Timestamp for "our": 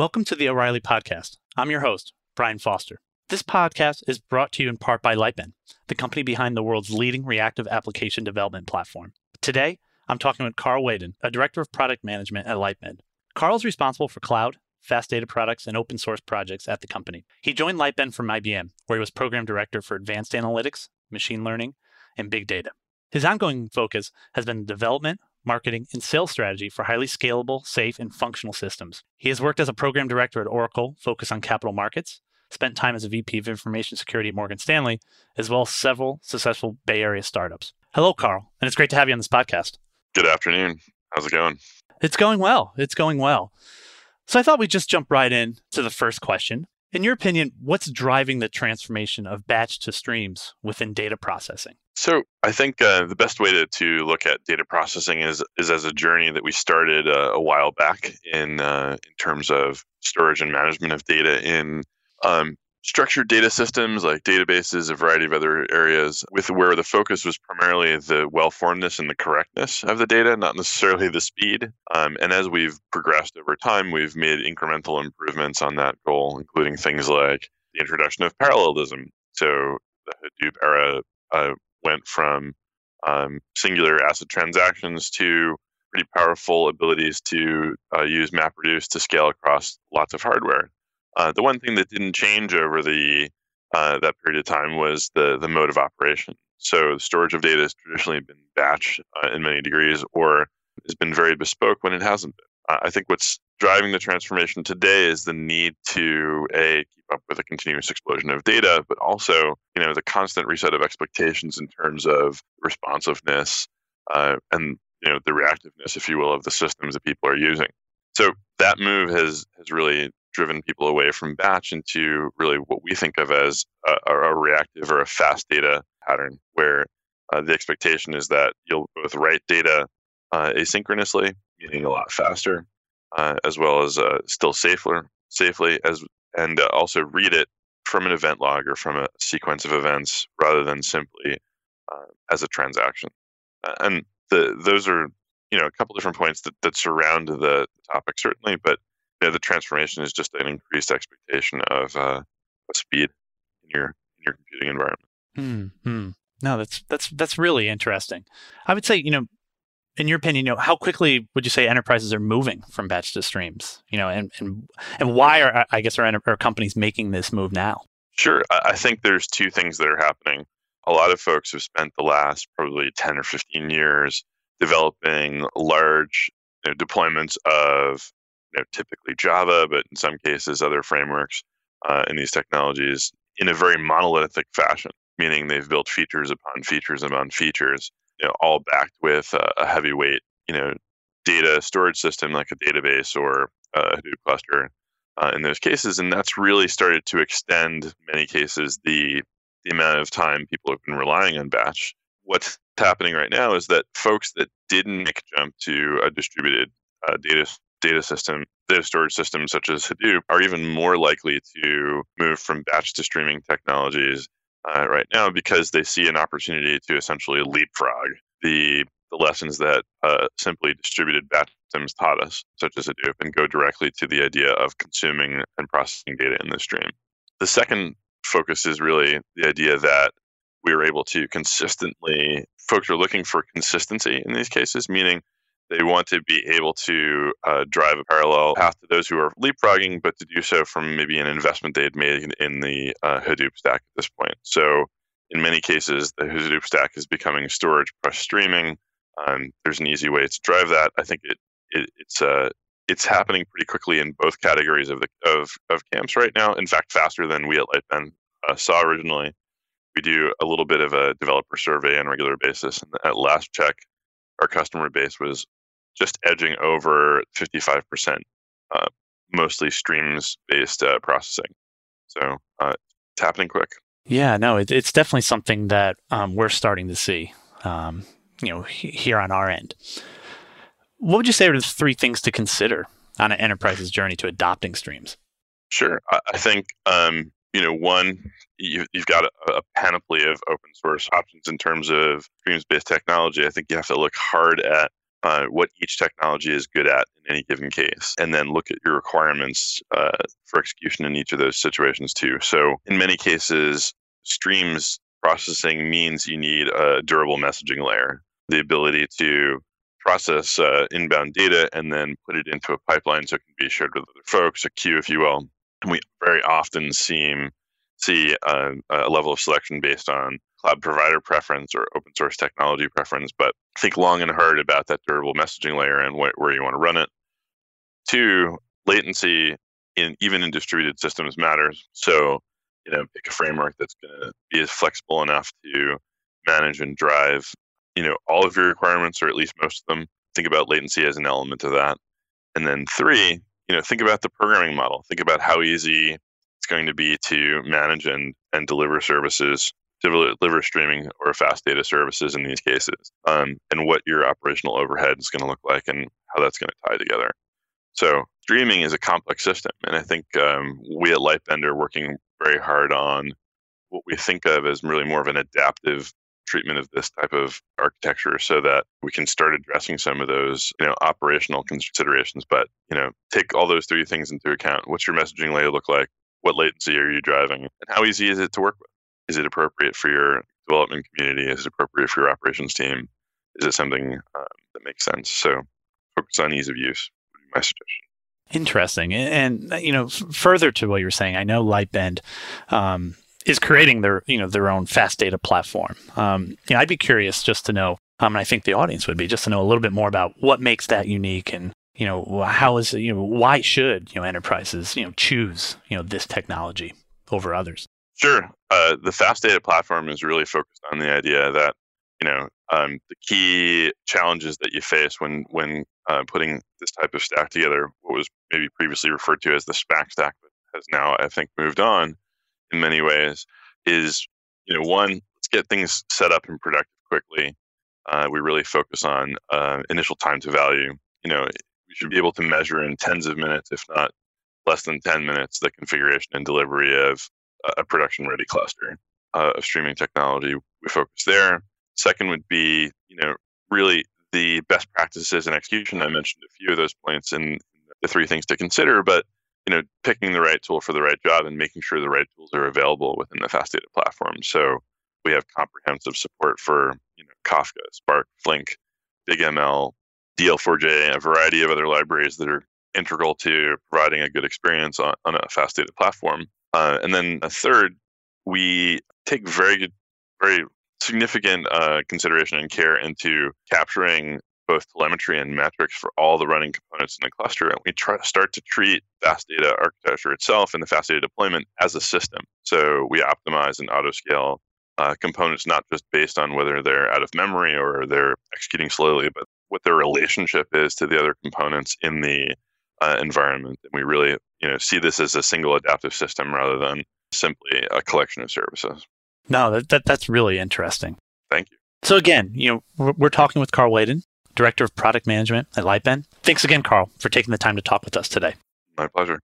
264.40-264.48, 279.30-279.48